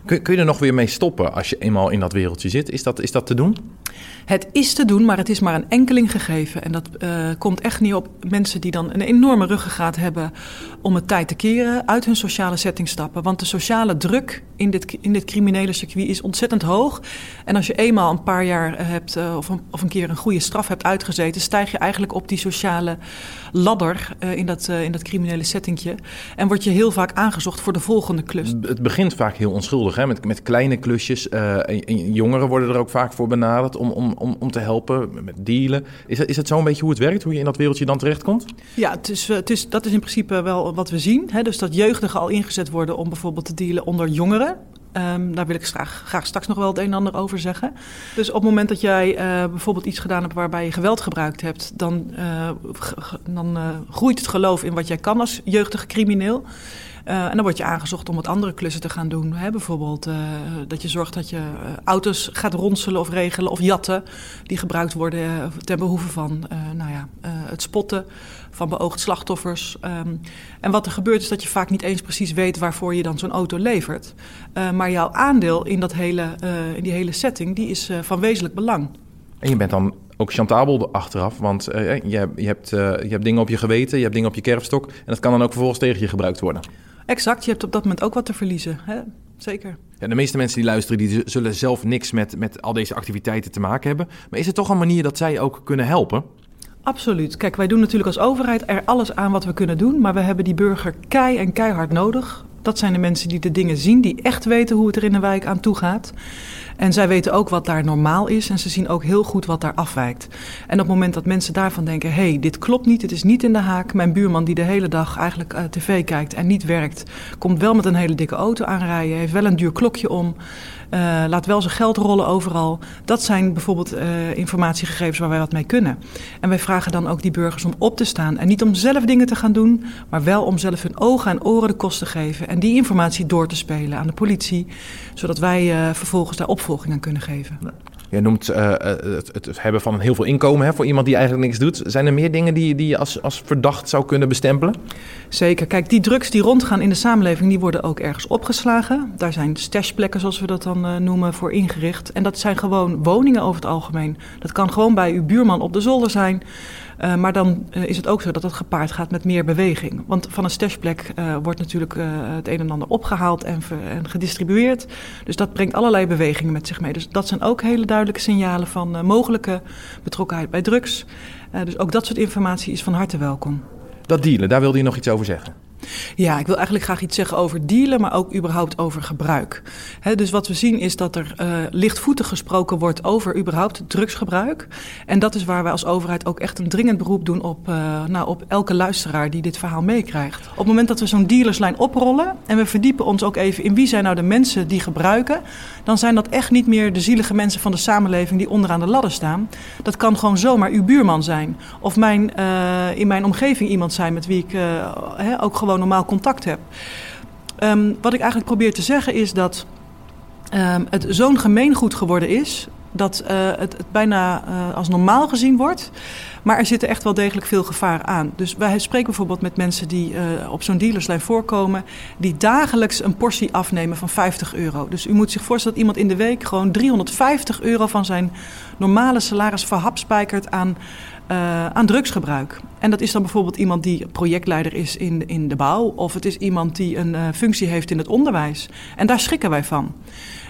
Kun, 0.04 0.22
kun 0.22 0.34
je 0.34 0.40
er 0.40 0.46
nog 0.46 0.58
weer 0.58 0.74
mee 0.74 0.86
stoppen 0.86 1.34
als 1.34 1.50
je 1.50 1.58
eenmaal 1.58 1.90
in 1.90 2.00
dat 2.00 2.12
wereldje 2.12 2.48
zit? 2.48 2.70
Is 2.70 2.82
dat, 2.82 3.00
is 3.00 3.12
dat 3.12 3.26
te 3.26 3.34
doen? 3.34 3.56
Het 4.24 4.48
is 4.52 4.74
te 4.74 4.84
doen, 4.84 5.04
maar 5.04 5.16
het 5.16 5.28
is 5.28 5.40
maar 5.40 5.54
een 5.54 5.68
enkeling 5.68 6.10
gegeven. 6.10 6.62
En 6.62 6.72
dat 6.72 6.88
uh, 6.98 7.30
komt 7.38 7.60
echt 7.60 7.80
niet 7.80 7.94
op 7.94 8.08
mensen 8.28 8.60
die 8.60 8.70
dan 8.70 8.90
een 8.92 9.00
enorme 9.00 9.46
ruggengraat 9.46 9.96
hebben 9.96 10.32
om 10.80 10.94
het 10.94 11.08
tijd 11.08 11.28
te 11.28 11.34
keren, 11.34 11.88
uit 11.88 12.04
hun 12.04 12.16
sociale 12.16 12.56
setting 12.56 12.88
stappen. 12.88 13.22
Want 13.22 13.38
de 13.38 13.44
sociale 13.44 13.96
druk 13.96 14.42
in 14.58 14.70
dit, 14.70 14.96
in 15.00 15.12
dit 15.12 15.24
criminele 15.24 15.72
circuit 15.72 16.08
is 16.08 16.20
ontzettend 16.20 16.62
hoog. 16.62 17.00
En 17.44 17.56
als 17.56 17.66
je 17.66 17.74
eenmaal 17.74 18.10
een 18.10 18.22
paar 18.22 18.44
jaar 18.44 18.86
hebt, 18.86 19.16
uh, 19.16 19.36
of, 19.36 19.48
een, 19.48 19.60
of 19.70 19.82
een 19.82 19.88
keer 19.88 20.10
een 20.10 20.16
goede 20.16 20.40
straf 20.40 20.68
hebt 20.68 20.84
uitgezeten, 20.84 21.40
stijg 21.40 21.70
je 21.70 21.78
eigenlijk 21.78 22.14
op 22.14 22.28
die 22.28 22.38
sociale 22.38 22.98
ladder 23.52 24.16
uh, 24.24 24.36
in, 24.36 24.46
dat, 24.46 24.68
in 24.68 24.92
dat 24.92 25.02
criminele 25.02 25.44
settingje. 25.44 25.94
En 26.36 26.48
word 26.48 26.64
je 26.64 26.70
heel 26.70 26.90
vaak 26.90 27.12
aangezocht 27.12 27.60
voor 27.60 27.72
de 27.72 27.80
volgende 27.80 28.22
klus. 28.22 28.54
Het 28.60 28.82
begint 28.82 29.14
vaak 29.14 29.36
heel 29.36 29.50
onschuldig, 29.50 29.96
hè? 29.96 30.06
Met, 30.06 30.24
met 30.24 30.42
kleine 30.42 30.76
klusjes. 30.76 31.28
En, 31.28 31.84
en 31.84 32.12
jongeren 32.12 32.48
worden 32.48 32.68
er 32.68 32.76
ook 32.76 32.90
vaak 32.90 33.12
voor 33.12 33.26
benaderd 33.26 33.76
om, 33.76 33.90
om, 33.90 34.14
om, 34.18 34.36
om 34.38 34.50
te 34.50 34.58
helpen 34.58 35.24
met 35.24 35.34
dealen. 35.38 35.84
Is, 36.06 36.18
is 36.18 36.36
het 36.36 36.48
zo 36.48 36.58
een 36.58 36.64
beetje 36.64 36.80
hoe 36.82 36.90
het 36.90 36.98
werkt, 36.98 37.22
hoe 37.22 37.32
je 37.32 37.38
in 37.38 37.44
dat 37.44 37.56
wereldje 37.56 37.84
dan 37.84 37.98
terechtkomt? 37.98 38.44
Ja, 38.74 38.90
het 38.90 39.08
is, 39.08 39.28
het 39.28 39.50
is, 39.50 39.68
dat 39.68 39.86
is 39.86 39.92
in 39.92 40.00
principe 40.00 40.42
wel 40.42 40.74
wat 40.74 40.90
we 40.90 40.98
zien. 40.98 41.28
Hè? 41.32 41.42
Dus 41.42 41.58
dat 41.58 41.74
jeugdigen 41.74 42.20
al 42.20 42.28
ingezet 42.28 42.70
worden 42.70 42.96
om 42.96 43.08
bijvoorbeeld 43.08 43.44
te 43.44 43.54
dealen 43.54 43.86
onder 43.86 44.08
jongeren. 44.08 44.47
Um, 44.92 45.34
daar 45.34 45.46
wil 45.46 45.54
ik 45.54 45.66
graag, 45.66 46.02
graag 46.06 46.26
straks 46.26 46.46
nog 46.46 46.56
wel 46.56 46.68
het 46.68 46.78
een 46.78 46.84
en 46.84 46.92
ander 46.92 47.14
over 47.14 47.38
zeggen. 47.38 47.72
Dus 48.14 48.28
op 48.28 48.34
het 48.34 48.44
moment 48.44 48.68
dat 48.68 48.80
jij 48.80 49.12
uh, 49.12 49.50
bijvoorbeeld 49.50 49.86
iets 49.86 49.98
gedaan 49.98 50.22
hebt 50.22 50.34
waarbij 50.34 50.64
je 50.64 50.72
geweld 50.72 51.00
gebruikt 51.00 51.40
hebt, 51.40 51.78
dan, 51.78 52.10
uh, 52.18 52.50
dan 53.30 53.56
uh, 53.56 53.68
groeit 53.90 54.18
het 54.18 54.28
geloof 54.28 54.64
in 54.64 54.74
wat 54.74 54.86
jij 54.86 54.96
kan 54.96 55.20
als 55.20 55.40
jeugdige 55.44 55.86
crimineel. 55.86 56.44
Uh, 57.08 57.24
en 57.24 57.34
dan 57.34 57.42
word 57.42 57.56
je 57.56 57.64
aangezocht 57.64 58.08
om 58.08 58.14
wat 58.14 58.26
andere 58.26 58.54
klussen 58.54 58.80
te 58.80 58.88
gaan 58.88 59.08
doen. 59.08 59.32
Hè? 59.32 59.50
Bijvoorbeeld 59.50 60.06
uh, 60.06 60.16
dat 60.66 60.82
je 60.82 60.88
zorgt 60.88 61.14
dat 61.14 61.30
je 61.30 61.36
uh, 61.36 61.42
auto's 61.84 62.30
gaat 62.32 62.54
ronselen 62.54 63.00
of 63.00 63.10
regelen 63.10 63.50
of 63.50 63.60
jatten 63.60 64.04
die 64.42 64.56
gebruikt 64.56 64.92
worden 64.92 65.52
ten 65.64 65.78
behoeve 65.78 66.08
van 66.08 66.44
nou 66.74 66.90
ja, 66.90 67.08
het 67.26 67.62
spotten 67.62 68.04
van 68.50 68.68
beoogd 68.68 69.00
slachtoffers. 69.00 69.76
Um, 69.84 70.20
en 70.60 70.70
wat 70.70 70.86
er 70.86 70.92
gebeurt 70.92 71.22
is 71.22 71.28
dat 71.28 71.42
je 71.42 71.48
vaak 71.48 71.70
niet 71.70 71.82
eens 71.82 72.00
precies 72.00 72.32
weet 72.32 72.58
waarvoor 72.58 72.94
je 72.94 73.02
dan 73.02 73.18
zo'n 73.18 73.30
auto 73.30 73.56
levert. 73.56 74.14
maar 74.74 74.90
jouw 74.90 75.12
aandeel 75.12 75.66
in, 75.66 75.80
dat 75.80 75.92
hele, 75.92 76.34
in 76.74 76.82
die 76.82 76.92
hele 76.92 77.12
setting 77.12 77.56
die 77.56 77.68
is 77.68 77.90
van 78.00 78.20
wezenlijk 78.20 78.54
belang. 78.54 78.88
En 79.38 79.48
je 79.48 79.56
bent 79.56 79.70
dan 79.70 79.94
ook 80.16 80.32
chantabel 80.32 80.92
achteraf. 80.92 81.38
Want 81.38 81.74
uh, 81.74 81.96
je, 81.96 82.28
je, 82.36 82.46
hebt, 82.46 82.68
je 82.70 83.08
hebt 83.08 83.24
dingen 83.24 83.40
op 83.40 83.48
je 83.48 83.56
geweten, 83.56 83.96
je 83.96 84.02
hebt 84.02 84.14
dingen 84.14 84.28
op 84.28 84.34
je 84.34 84.40
kerfstok. 84.40 84.86
En 84.86 84.92
dat 85.06 85.18
kan 85.20 85.32
dan 85.32 85.42
ook 85.42 85.50
vervolgens 85.50 85.78
tegen 85.78 86.00
je 86.00 86.08
gebruikt 86.08 86.40
worden. 86.40 86.62
Exact, 87.08 87.44
je 87.44 87.50
hebt 87.50 87.64
op 87.64 87.72
dat 87.72 87.82
moment 87.82 88.02
ook 88.02 88.14
wat 88.14 88.26
te 88.26 88.34
verliezen. 88.34 88.78
Hè? 88.82 89.00
Zeker. 89.36 89.76
Ja, 89.98 90.06
de 90.06 90.14
meeste 90.14 90.36
mensen 90.36 90.56
die 90.56 90.66
luisteren, 90.66 90.98
die 90.98 91.22
zullen 91.24 91.54
zelf 91.54 91.84
niks 91.84 92.12
met, 92.12 92.36
met 92.36 92.62
al 92.62 92.72
deze 92.72 92.94
activiteiten 92.94 93.50
te 93.50 93.60
maken 93.60 93.88
hebben. 93.88 94.08
Maar 94.30 94.40
is 94.40 94.46
het 94.46 94.54
toch 94.54 94.68
een 94.68 94.78
manier 94.78 95.02
dat 95.02 95.16
zij 95.16 95.40
ook 95.40 95.60
kunnen 95.64 95.86
helpen? 95.86 96.24
Absoluut. 96.82 97.36
Kijk, 97.36 97.56
wij 97.56 97.66
doen 97.66 97.80
natuurlijk 97.80 98.06
als 98.06 98.18
overheid 98.18 98.62
er 98.66 98.82
alles 98.84 99.14
aan 99.14 99.32
wat 99.32 99.44
we 99.44 99.52
kunnen 99.52 99.78
doen. 99.78 100.00
Maar 100.00 100.14
we 100.14 100.20
hebben 100.20 100.44
die 100.44 100.54
burger 100.54 100.94
kei 101.08 101.36
en 101.36 101.52
keihard 101.52 101.92
nodig. 101.92 102.44
Dat 102.62 102.78
zijn 102.78 102.92
de 102.92 102.98
mensen 102.98 103.28
die 103.28 103.38
de 103.38 103.52
dingen 103.52 103.76
zien, 103.76 104.00
die 104.00 104.22
echt 104.22 104.44
weten 104.44 104.76
hoe 104.76 104.86
het 104.86 104.96
er 104.96 105.04
in 105.04 105.12
de 105.12 105.20
wijk 105.20 105.46
aan 105.46 105.60
toe 105.60 105.76
gaat. 105.76 106.12
En 106.78 106.92
zij 106.92 107.08
weten 107.08 107.32
ook 107.32 107.48
wat 107.48 107.64
daar 107.64 107.84
normaal 107.84 108.26
is 108.26 108.50
en 108.50 108.58
ze 108.58 108.68
zien 108.68 108.88
ook 108.88 109.04
heel 109.04 109.22
goed 109.22 109.46
wat 109.46 109.60
daar 109.60 109.74
afwijkt. 109.74 110.28
En 110.66 110.72
op 110.72 110.78
het 110.78 110.88
moment 110.88 111.14
dat 111.14 111.26
mensen 111.26 111.52
daarvan 111.52 111.84
denken: 111.84 112.14
hey, 112.14 112.38
dit 112.40 112.58
klopt 112.58 112.86
niet, 112.86 113.02
het 113.02 113.12
is 113.12 113.22
niet 113.22 113.42
in 113.42 113.52
de 113.52 113.58
haak. 113.58 113.94
Mijn 113.94 114.12
buurman 114.12 114.44
die 114.44 114.54
de 114.54 114.62
hele 114.62 114.88
dag 114.88 115.16
eigenlijk 115.16 115.54
uh, 115.54 115.64
tv 115.64 116.04
kijkt 116.04 116.34
en 116.34 116.46
niet 116.46 116.64
werkt, 116.64 117.02
komt 117.38 117.60
wel 117.60 117.74
met 117.74 117.84
een 117.84 117.94
hele 117.94 118.14
dikke 118.14 118.34
auto 118.34 118.64
aanrijden, 118.64 119.16
heeft 119.16 119.32
wel 119.32 119.44
een 119.44 119.56
duur 119.56 119.72
klokje 119.72 120.08
om. 120.08 120.36
Uh, 120.94 121.24
laat 121.28 121.46
wel 121.46 121.62
zijn 121.62 121.74
geld 121.74 121.96
rollen 121.96 122.26
overal. 122.26 122.78
Dat 123.04 123.22
zijn 123.22 123.52
bijvoorbeeld 123.52 123.94
uh, 123.94 124.36
informatiegegevens 124.36 125.18
waar 125.18 125.28
wij 125.28 125.38
wat 125.38 125.52
mee 125.52 125.64
kunnen. 125.64 125.98
En 126.40 126.48
wij 126.48 126.58
vragen 126.58 126.92
dan 126.92 127.06
ook 127.06 127.22
die 127.22 127.30
burgers 127.30 127.64
om 127.64 127.72
op 127.78 127.96
te 127.96 128.04
staan. 128.04 128.38
En 128.38 128.48
niet 128.48 128.62
om 128.62 128.74
zelf 128.74 129.04
dingen 129.04 129.26
te 129.26 129.34
gaan 129.34 129.52
doen, 129.52 129.84
maar 130.08 130.24
wel 130.24 130.44
om 130.44 130.58
zelf 130.58 130.82
hun 130.82 131.00
ogen 131.00 131.30
en 131.30 131.44
oren 131.44 131.68
de 131.68 131.74
kost 131.74 131.98
te 131.98 132.06
geven. 132.06 132.48
En 132.48 132.58
die 132.58 132.74
informatie 132.74 133.26
door 133.26 133.48
te 133.48 133.56
spelen 133.56 133.98
aan 133.98 134.06
de 134.06 134.12
politie, 134.12 134.66
zodat 135.14 135.38
wij 135.38 135.88
uh, 135.88 135.94
vervolgens 135.94 136.36
daar 136.36 136.46
opvolging 136.46 136.67
aan 136.90 137.00
kunnen 137.00 137.22
geven. 137.22 137.58
Je 138.10 138.20
noemt 138.20 138.50
uh, 138.50 138.70
het, 138.78 139.30
het, 139.32 139.62
hebben 139.62 139.80
van 139.80 140.00
heel 140.00 140.14
veel 140.14 140.24
inkomen 140.24 140.66
hè, 140.66 140.72
voor 140.72 140.86
iemand 140.86 141.06
die 141.06 141.16
eigenlijk 141.16 141.46
niks 141.46 141.58
doet. 141.58 141.82
Zijn 141.84 142.06
er 142.06 142.12
meer 142.12 142.30
dingen 142.30 142.54
die, 142.54 142.74
die 142.74 142.86
je 142.86 142.98
als, 142.98 143.22
als 143.22 143.42
verdacht 143.44 143.88
zou 143.88 144.04
kunnen 144.04 144.28
bestempelen? 144.28 144.74
Zeker. 145.28 145.66
Kijk, 145.66 145.88
die 145.88 146.00
drugs 146.00 146.30
die 146.30 146.42
rondgaan 146.42 146.80
in 146.80 146.88
de 146.88 146.94
samenleving, 146.94 147.48
die 147.48 147.58
worden 147.58 147.82
ook 147.82 148.00
ergens 148.00 148.26
opgeslagen. 148.26 149.12
Daar 149.16 149.32
zijn 149.32 149.56
stashplekken, 149.56 150.20
zoals 150.20 150.40
we 150.40 150.46
dat 150.46 150.62
dan 150.62 150.86
uh, 150.86 150.96
noemen, 150.96 151.34
voor 151.34 151.52
ingericht. 151.52 152.12
En 152.12 152.22
dat 152.22 152.38
zijn 152.38 152.58
gewoon 152.58 153.02
woningen 153.02 153.42
over 153.42 153.60
het 153.60 153.70
algemeen. 153.70 154.16
Dat 154.38 154.52
kan 154.52 154.72
gewoon 154.72 154.94
bij 154.94 155.12
uw 155.12 155.24
buurman 155.24 155.60
op 155.60 155.72
de 155.72 155.80
zolder 155.80 156.10
zijn. 156.10 156.42
Uh, 157.00 157.14
maar 157.14 157.32
dan 157.32 157.66
uh, 157.76 157.84
is 157.84 157.96
het 157.96 158.06
ook 158.06 158.22
zo 158.22 158.30
dat 158.30 158.42
het 158.42 158.52
gepaard 158.52 158.92
gaat 158.92 159.10
met 159.10 159.24
meer 159.24 159.44
beweging. 159.44 160.02
Want 160.06 160.26
van 160.30 160.44
een 160.44 160.50
stashplek 160.50 161.12
uh, 161.18 161.36
wordt 161.42 161.58
natuurlijk 161.58 161.94
het 162.34 162.48
een 162.48 162.60
en 162.60 162.70
ander 162.70 162.88
opgehaald 162.88 163.44
en, 163.44 163.60
en, 163.88 164.08
gedistribueerd. 164.08 164.86
Dus 165.24 165.36
dat 165.36 165.52
brengt 165.52 165.74
allerlei 165.74 166.06
bewegingen 166.06 166.52
met 166.52 166.66
zich 166.66 166.80
mee. 166.80 166.92
Dus 166.92 167.08
dat 167.08 167.28
zijn 167.28 167.42
ook 167.42 167.62
hele 167.62 167.86
duidelijke 167.86 168.20
signalen 168.20 168.66
van 168.66 169.06
mogelijke 169.06 169.62
betrokkenheid 170.02 170.50
bij 170.50 170.62
drugs. 170.62 171.04
dus 171.64 171.78
ook 171.78 171.92
dat 171.92 172.06
soort 172.06 172.18
informatie 172.18 172.72
is 172.72 172.82
van 172.82 172.92
harte 172.92 173.18
welkom. 173.18 173.62
Dat 174.06 174.22
dealen, 174.22 174.48
daar 174.48 174.60
wilde 174.60 174.78
je 174.78 174.84
nog 174.84 174.96
iets 174.96 175.08
over 175.08 175.24
zeggen. 175.24 175.67
Ja, 176.14 176.38
ik 176.38 176.46
wil 176.46 176.54
eigenlijk 176.54 176.84
graag 176.84 177.00
iets 177.00 177.16
zeggen 177.16 177.36
over 177.36 177.66
dealen, 177.66 178.00
maar 178.00 178.12
ook 178.12 178.34
überhaupt 178.34 178.78
over 178.78 179.02
gebruik. 179.02 179.62
Dus 180.14 180.30
wat 180.30 180.48
we 180.48 180.54
zien 180.54 180.78
is 180.78 180.96
dat 180.96 181.16
er 181.16 181.34
uh, 181.40 181.46
lichtvoetig 181.70 182.28
gesproken 182.28 182.78
wordt 182.78 183.04
over 183.04 183.36
überhaupt 183.36 183.82
drugsgebruik. 183.86 184.68
En 185.06 185.18
dat 185.18 185.34
is 185.34 185.44
waar 185.44 185.62
wij 185.62 185.72
als 185.72 185.84
overheid 185.84 186.26
ook 186.26 186.40
echt 186.40 186.58
een 186.58 186.68
dringend 186.68 186.98
beroep 186.98 187.24
doen 187.24 187.42
op, 187.42 187.68
uh, 187.68 188.04
nou, 188.04 188.28
op 188.28 188.44
elke 188.48 188.74
luisteraar 188.74 189.30
die 189.30 189.42
dit 189.42 189.58
verhaal 189.58 189.82
meekrijgt. 189.82 190.48
Op 190.50 190.56
het 190.56 190.66
moment 190.66 190.88
dat 190.88 191.00
we 191.00 191.06
zo'n 191.06 191.26
dealerslijn 191.26 191.78
oprollen 191.78 192.36
en 192.46 192.56
we 192.56 192.66
verdiepen 192.66 193.04
ons 193.04 193.22
ook 193.22 193.36
even 193.36 193.64
in 193.64 193.74
wie 193.74 193.86
zijn 193.86 194.04
nou 194.04 194.16
de 194.16 194.22
mensen 194.22 194.68
die 194.68 194.80
gebruiken, 194.80 195.40
dan 195.84 195.98
zijn 195.98 196.14
dat 196.14 196.28
echt 196.28 196.50
niet 196.50 196.66
meer 196.66 196.92
de 196.92 197.00
zielige 197.00 197.34
mensen 197.34 197.60
van 197.60 197.70
de 197.70 197.76
samenleving 197.76 198.38
die 198.38 198.50
onderaan 198.50 198.80
de 198.80 198.86
ladder 198.86 199.10
staan. 199.10 199.48
Dat 199.82 199.96
kan 199.96 200.18
gewoon 200.18 200.38
zomaar 200.38 200.70
uw 200.70 200.84
buurman 200.84 201.22
zijn. 201.22 201.56
Of 201.80 201.96
mijn, 201.96 202.30
uh, 202.38 202.98
in 202.98 203.06
mijn 203.06 203.24
omgeving 203.24 203.70
iemand 203.70 203.92
zijn 203.92 204.12
met 204.12 204.26
wie 204.26 204.46
ik 204.48 204.56
ook 205.40 205.56
gewoon 205.56 205.77
normaal 205.78 206.04
contact 206.04 206.44
heb. 206.44 206.58
Um, 207.58 207.96
wat 208.00 208.12
ik 208.12 208.20
eigenlijk 208.20 208.50
probeer 208.50 208.72
te 208.72 208.82
zeggen 208.82 209.14
is 209.14 209.32
dat 209.32 209.66
um, 210.54 210.86
het 210.90 211.06
zo'n 211.08 211.38
gemeengoed 211.38 211.94
geworden 211.94 212.28
is 212.28 212.68
dat 212.92 213.24
uh, 213.30 213.50
het, 213.58 213.76
bijna 213.92 214.44
uh, 214.48 214.74
als 214.74 214.88
normaal 214.88 215.28
gezien 215.28 215.56
wordt. 215.56 215.90
Maar 216.42 216.58
er 216.58 216.66
zit 216.66 216.82
echt 216.82 217.02
wel 217.02 217.14
degelijk 217.14 217.46
veel 217.46 217.64
gevaar 217.64 218.02
aan. 218.02 218.32
Dus 218.36 218.54
wij 218.54 218.78
spreken 218.78 219.06
bijvoorbeeld 219.06 219.40
met 219.40 219.56
mensen 219.56 219.88
die 219.88 220.12
uh, 220.12 220.20
op 220.52 220.62
zo'n 220.62 220.78
dealerslijn 220.78 221.20
voorkomen, 221.20 221.84
die 222.16 222.36
dagelijks 222.36 223.04
een 223.04 223.16
portie 223.16 223.52
afnemen 223.52 223.96
van 223.96 224.08
50 224.08 224.54
euro. 224.54 224.88
Dus 224.88 225.06
u 225.06 225.12
moet 225.12 225.30
zich 225.30 225.42
voorstellen 225.42 225.78
dat 225.78 225.86
iemand 225.86 226.10
in 226.10 226.16
de 226.16 226.24
week 226.24 226.44
gewoon 226.44 226.72
350 226.72 227.60
euro 227.60 227.86
van 227.86 228.04
zijn 228.04 228.32
normale 228.76 229.20
salaris 229.20 229.64
verhapspijkert 229.64 230.50
aan 230.50 230.76
uh, 231.30 231.66
aan 231.66 231.86
drugsgebruik. 231.86 232.60
En 232.78 232.90
dat 232.90 233.00
is 233.00 233.12
dan 233.12 233.22
bijvoorbeeld 233.22 233.56
iemand 233.56 233.82
die 233.82 234.06
projectleider 234.06 234.74
is 234.74 234.96
in, 234.96 235.26
in 235.26 235.48
de 235.48 235.56
bouw, 235.56 235.82
of 235.82 236.14
het 236.14 236.24
is 236.24 236.36
iemand 236.36 236.76
die 236.76 236.96
een 236.96 237.14
uh, 237.14 237.28
functie 237.34 237.68
heeft 237.68 237.90
in 237.90 237.98
het 237.98 238.08
onderwijs. 238.08 238.68
En 238.96 239.06
daar 239.06 239.20
schrikken 239.20 239.50
wij 239.50 239.64
van. 239.64 239.94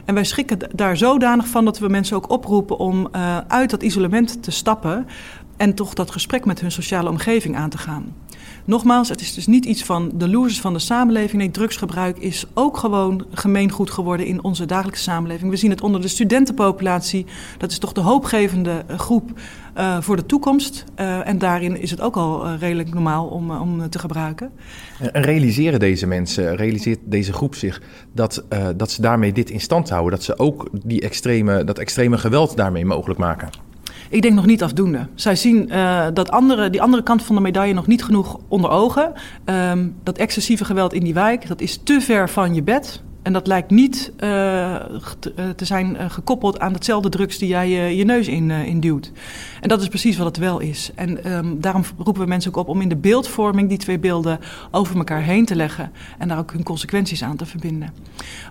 En 0.04 0.14
wij 0.14 0.25
schrikken 0.25 0.58
daar 0.75 0.97
zodanig 0.97 1.49
van 1.49 1.64
dat 1.64 1.78
we 1.78 1.88
mensen 1.88 2.16
ook 2.16 2.30
oproepen 2.30 2.78
om 2.78 3.08
uh, 3.12 3.38
uit 3.49 3.70
dat 3.70 3.82
isolement 3.82 4.42
te 4.42 4.50
stappen 4.50 5.06
en 5.59 5.75
toch 5.75 5.95
dat 5.95 6.11
gesprek 6.11 6.45
met 6.45 6.61
hun 6.61 6.73
sociale 6.73 7.09
omgeving 7.09 7.57
aan 7.57 7.71
te 7.71 7.79
gaan. 7.79 8.15
Nogmaals, 8.65 9.09
het 9.09 9.21
is 9.21 9.35
dus 9.35 9.47
niet 9.47 9.65
iets 9.65 9.85
van 9.85 10.11
de 10.15 10.29
losers 10.29 10.61
van 10.61 10.73
de 10.73 10.79
samenleving. 10.79 11.43
Nee, 11.43 11.50
drugsgebruik 11.50 12.19
is 12.19 12.45
ook 12.55 12.77
gewoon 12.77 13.27
gemeengoed 13.33 13.91
geworden 13.91 14.27
in 14.27 14.45
onze 14.45 14.67
dagelijkse 14.67 15.03
samenleving. 15.03 15.50
We 15.50 15.57
zien 15.57 15.71
het 15.71 15.81
onder 15.81 16.00
de 16.00 16.09
studentenpopulatie. 16.09 17.27
Dat 17.59 17.71
is 17.71 17.79
toch 17.79 17.93
de 17.93 18.00
hoopgevende 18.00 18.85
groep 18.97 19.41
uh, 19.79 20.00
voor 20.00 20.17
de 20.17 20.27
toekomst. 20.27 20.85
Uh, 20.97 21.29
en 21.29 21.38
daarin 21.38 21.81
is 21.81 21.91
het 21.91 22.00
ook 22.00 22.17
al 22.17 22.55
redelijk 22.55 22.95
normaal 22.95 23.27
om, 23.27 23.50
om 23.50 23.91
te 23.91 23.99
gebruiken. 23.99 24.50
En 25.12 25.23
realiseren 25.23 25.81
deze 25.81 26.07
mensen, 26.07 26.57
realiseert 26.57 26.99
deze 27.05 27.33
groep 27.33 27.55
zich 27.55 27.83
dat, 28.12 28.45
dat 28.77 28.91
ze 28.91 29.03
daarmee 29.03 29.33
dit 29.33 29.50
in 29.50 29.61
stand 29.61 29.91
houden? 29.91 30.11
Dat 30.11 30.23
ze 30.23 30.38
ook 30.38 30.69
die 30.73 31.00
extreme, 31.00 31.65
dat 31.65 31.79
extreme 31.79 32.19
geweld 32.19 32.57
daarmee 32.57 32.85
mogelijk 32.85 33.19
maken? 33.19 33.68
Ik 34.11 34.23
denk 34.23 34.35
nog 34.35 34.47
niet 34.47 34.62
afdoende. 34.62 35.07
Zij 35.15 35.37
zien 35.37 35.69
uh, 35.73 36.07
dat 36.15 36.31
andere, 36.31 36.71
die 36.71 36.83
andere 36.83 37.03
kant 37.03 37.23
van 37.23 37.35
de 37.35 37.41
medaille 37.41 37.75
nog 37.75 37.87
niet 37.87 38.05
genoeg 38.05 38.38
onder 38.49 38.71
ogen. 38.71 39.12
Um, 39.45 39.97
dat 40.03 40.19
excessieve 40.19 40.65
geweld 40.65 40.93
in 40.93 41.05
die 41.05 41.15
wijk, 41.15 41.49
dat 41.49 41.61
is 41.61 41.81
te 41.85 42.00
ver 42.00 42.29
van 42.29 42.55
je 42.55 42.62
bed. 42.62 43.03
En 43.28 43.35
dat 43.35 43.47
lijkt 43.47 43.70
niet 43.70 44.12
uh, 44.12 44.75
te, 45.56 45.64
zijn 45.64 45.94
uh, 45.94 46.11
gekoppeld 46.11 46.61
aan 46.61 46.73
hetzelfde 46.73 47.08
drugs 47.08 47.38
die 47.38 47.49
jij 47.49 47.94
je, 47.94 48.04
neus 48.04 48.28
in, 48.28 48.49
uh, 48.49 48.66
in 48.66 48.80
duwt. 48.80 49.12
En 49.61 49.68
dat 49.68 49.80
is 49.80 49.88
precies 49.88 50.16
wat 50.16 50.26
het 50.26 50.37
wel 50.37 50.58
is. 50.58 50.90
En 50.94 51.32
um, 51.32 51.61
daarom 51.61 51.82
roepen 51.99 52.23
we 52.23 52.28
mensen 52.28 52.50
ook 52.50 52.56
op 52.56 52.68
om 52.68 52.80
in 52.80 52.88
de 52.88 52.97
beeldvorming 52.97 53.68
die 53.68 53.78
twee 53.78 53.99
beelden 53.99 54.38
over 54.70 54.97
elkaar 54.97 55.23
heen 55.23 55.44
te 55.44 55.56
leggen. 55.56 55.92
En 56.18 56.28
daar 56.28 56.38
ook 56.38 56.52
hun 56.52 56.62
consequenties 56.62 57.23
aan 57.23 57.37
te 57.37 57.47
verbinden. 57.47 57.92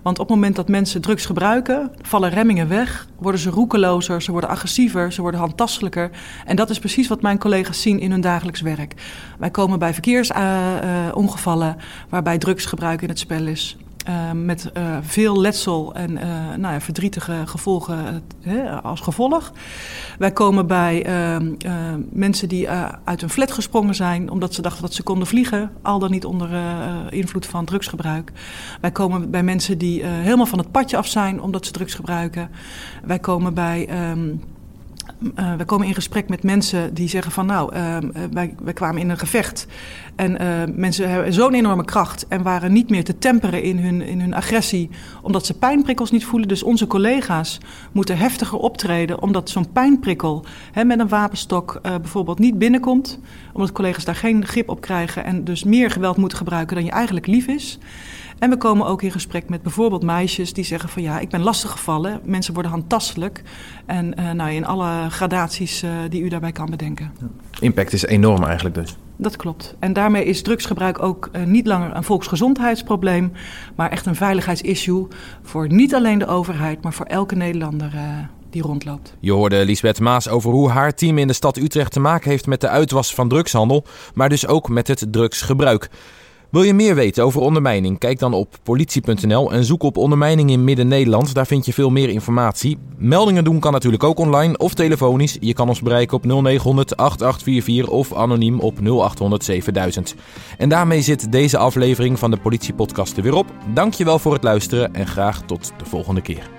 Want 0.02 0.20
op 0.20 0.28
het 0.28 0.36
moment 0.36 0.56
dat 0.56 0.68
mensen 0.68 1.02
drugs 1.02 1.26
gebruiken, 1.26 1.92
vallen 2.02 2.30
remmingen 2.30 2.68
weg, 2.68 3.08
worden 3.20 3.42
ze 3.42 3.50
roekelozer, 3.50 4.22
ze 4.22 4.32
worden 4.32 4.50
agressiever, 4.50 5.14
ze 5.14 5.22
worden 5.22 5.40
handtastelijker. 5.40 6.10
En 6.46 6.56
dat 6.56 6.70
is 6.70 6.80
precies 6.80 7.08
wat 7.08 7.22
mijn 7.22 7.40
collega's 7.40 7.82
zien 7.82 8.00
in 8.00 8.12
hun 8.12 8.22
dagelijks 8.22 8.62
werk. 8.62 8.94
Wij 9.40 9.52
komen 9.52 9.80
bij 9.80 9.94
verkeersongevallen 9.94 11.78
waarbij 12.10 12.38
drugsgebruik 12.38 13.02
in 13.02 13.10
het 13.10 13.20
spel 13.20 13.48
is. 13.48 13.78
Uh, 14.10 14.32
met 14.32 14.72
uh, 14.74 14.98
veel 15.02 15.40
letsel 15.40 15.94
en 15.94 16.12
uh, 16.12 16.20
nou 16.56 16.74
ja, 16.74 16.82
verdrietige 16.82 17.42
gevolgen 17.46 18.24
als 18.84 19.00
gevolg. 19.00 19.52
Wij 20.18 20.32
komen 20.32 20.68
bij 20.68 21.06
ehm, 21.06 21.54
mensen 22.10 22.50
die 22.50 22.70
uit 23.04 23.22
een 23.22 23.30
flat 23.30 23.52
gesprongen 23.52 23.96
zijn 23.96 24.30
omdat 24.30 24.54
ze 24.54 24.62
dachten 24.62 24.82
dat 24.82 24.94
ze 24.94 25.04
konden 25.04 25.28
vliegen, 25.28 25.72
al 25.82 26.00
dan 26.00 26.12
niet 26.12 26.26
onder 26.26 26.50
invloed 27.10 27.46
van 27.46 27.66
drugsgebruik. 27.66 28.32
Wij 28.82 28.92
komen 28.92 29.32
bij 29.32 29.44
mensen 29.44 29.78
die 29.78 30.06
helemaal 30.06 30.46
van 30.46 30.60
het 30.60 30.72
padje 30.72 30.98
af 30.98 31.08
zijn 31.08 31.42
omdat 31.42 31.66
ze 31.66 31.72
drugs 31.72 31.94
gebruiken. 31.94 32.50
Wij 33.04 33.20
komen 33.20 33.54
bij 33.54 34.10
um, 34.12 34.42
uh, 35.20 35.54
we 35.56 35.66
komen 35.66 35.88
in 35.88 35.94
gesprek 35.94 36.30
met 36.30 36.44
mensen 36.44 36.94
die 36.94 37.10
zeggen 37.10 37.32
van 37.32 37.46
nou, 37.46 37.76
uh, 37.76 37.98
wij, 38.32 38.56
wij 38.64 38.74
kwamen 38.74 39.02
in 39.02 39.10
een 39.10 39.18
gevecht 39.18 39.68
en 40.16 40.42
uh, 40.42 40.76
mensen 40.76 41.10
hebben 41.10 41.34
zo'n 41.34 41.54
enorme 41.54 41.86
kracht 41.86 42.28
en 42.28 42.44
waren 42.44 42.74
niet 42.74 42.90
meer 42.90 43.04
te 43.04 43.18
temperen 43.18 43.64
in 43.64 43.80
hun, 43.80 44.02
in 44.02 44.22
hun 44.22 44.34
agressie 44.34 44.90
omdat 45.22 45.46
ze 45.46 45.58
pijnprikkels 45.58 46.12
niet 46.12 46.26
voelen. 46.26 46.48
Dus 46.48 46.64
onze 46.64 46.88
collega's 46.88 47.58
moeten 47.92 48.18
heftiger 48.18 48.58
optreden 48.58 49.22
omdat 49.22 49.50
zo'n 49.50 49.72
pijnprikkel 49.72 50.46
hè, 50.72 50.84
met 50.84 51.00
een 51.00 51.08
wapenstok 51.08 51.80
bijvoorbeeld 51.82 52.40
niet 52.40 52.58
binnenkomt. 52.58 53.20
Omdat 53.54 53.72
collega's 53.72 54.06
daar 54.06 54.16
geen 54.16 54.46
grip 54.46 54.70
op 54.70 54.82
krijgen 54.82 55.24
en 55.24 55.44
dus 55.44 55.64
meer 55.64 55.92
geweld 55.92 56.18
moeten 56.18 56.38
gebruiken 56.38 56.76
dan 56.76 56.86
je 56.86 56.92
eigenlijk 56.92 57.28
lief 57.28 57.48
is. 57.48 57.80
En 58.40 58.50
we 58.50 58.58
komen 58.58 58.88
ook 58.88 59.02
in 59.02 59.12
gesprek 59.12 59.50
met 59.50 59.62
bijvoorbeeld 59.62 60.04
meisjes 60.04 60.54
die 60.54 60.64
zeggen 60.64 60.90
van 60.90 61.02
ja, 61.02 61.20
ik 61.20 61.30
ben 61.30 61.42
lastiggevallen. 61.42 62.20
Mensen 62.24 62.54
worden 62.54 62.72
handtastelijk. 62.72 63.44
En 63.86 64.14
uh, 64.20 64.32
nou, 64.32 64.52
in 64.52 64.66
alle 64.66 65.10
gradaties 65.10 65.84
uh, 65.84 65.92
die 66.10 66.22
u 66.22 66.30
daarbij 66.30 66.52
kan 66.52 66.70
bedenken. 66.70 67.12
Impact 67.60 67.94
is 67.94 68.06
enorm 68.06 68.44
eigenlijk 68.44 68.76
dus. 68.76 68.98
Dat 69.16 69.36
klopt. 69.36 69.76
En 69.80 69.94
daarmee 69.94 70.26
is 70.26 70.42
drugsgebruik 70.42 71.04
ook 71.04 71.30
uh, 71.32 71.44
niet 71.44 71.68
langer 71.68 71.96
een 71.96 72.04
volksgezondheidsprobleem, 72.04 73.32
maar 73.76 73.90
echt 73.90 74.06
een 74.06 74.16
veiligheidsissue 74.16 75.08
voor 75.42 75.68
niet 75.68 75.96
alleen 75.96 76.20
de 76.20 76.28
overheid, 76.28 76.82
maar 76.82 76.94
voor 76.94 77.06
elke 77.06 77.36
Nederlander 77.36 77.92
die 78.50 78.62
rondloopt. 78.62 79.16
Je 79.20 79.32
hoorde 79.32 79.66
Lisbeth 79.66 80.00
Maas 80.00 80.30
over 80.30 80.52
hoe 80.52 80.70
haar 80.70 80.94
team 80.94 81.18
in 81.18 81.28
de 81.28 81.34
stad 81.34 81.58
Utrecht 81.58 81.92
te 81.92 82.00
maken 82.00 82.30
heeft 82.30 82.48
met 82.48 82.62
de 82.62 82.68
uitwas 82.68 83.14
van 83.14 83.30
drugshandel, 83.30 83.86
maar 84.14 84.30
dus 84.30 84.48
ook 84.48 84.70
met 84.70 84.88
het 84.88 85.06
drugsgebruik. 85.12 85.90
Wil 86.50 86.64
je 86.64 86.74
meer 86.74 86.96
weten 86.96 87.24
over 87.24 87.42
ondermijning? 87.42 88.00
Kijk 88.00 88.20
dan 88.20 88.34
op 88.34 88.56
politie.nl 88.64 89.52
en 89.52 89.64
zoek 89.64 89.84
op 89.84 89.98
ondermijning 89.98 90.50
in 90.50 90.64
Midden-Nederland. 90.64 91.34
Daar 91.34 91.46
vind 91.46 91.66
je 91.66 91.74
veel 91.74 91.90
meer 91.90 92.10
informatie. 92.10 92.78
Meldingen 92.98 93.44
doen 93.44 93.60
kan 93.60 93.72
natuurlijk 93.72 94.04
ook 94.04 94.20
online 94.20 94.58
of 94.58 94.74
telefonisch. 94.74 95.38
Je 95.40 95.54
kan 95.54 95.68
ons 95.68 95.82
bereiken 95.82 96.18
op 96.18 96.26
0900 96.26 96.98
8844 96.98 97.94
of 97.94 98.14
anoniem 98.14 98.60
op 98.60 98.80
0800 98.82 99.44
7000. 99.44 100.16
En 100.58 100.70
daarmee 100.70 101.02
zit 101.02 101.32
deze 101.32 101.58
aflevering 101.58 102.20
van 102.20 102.32
de 102.32 102.38
Politiepodcast 102.38 103.18
er 103.18 103.24
weer 103.24 103.36
op. 103.36 103.54
Dankjewel 103.74 104.20
voor 104.20 104.34
het 104.34 104.44
luisteren 104.44 104.94
en 104.94 105.08
graag 105.08 105.42
tot 105.42 105.74
de 105.78 105.86
volgende 105.86 106.22
keer. 106.22 106.57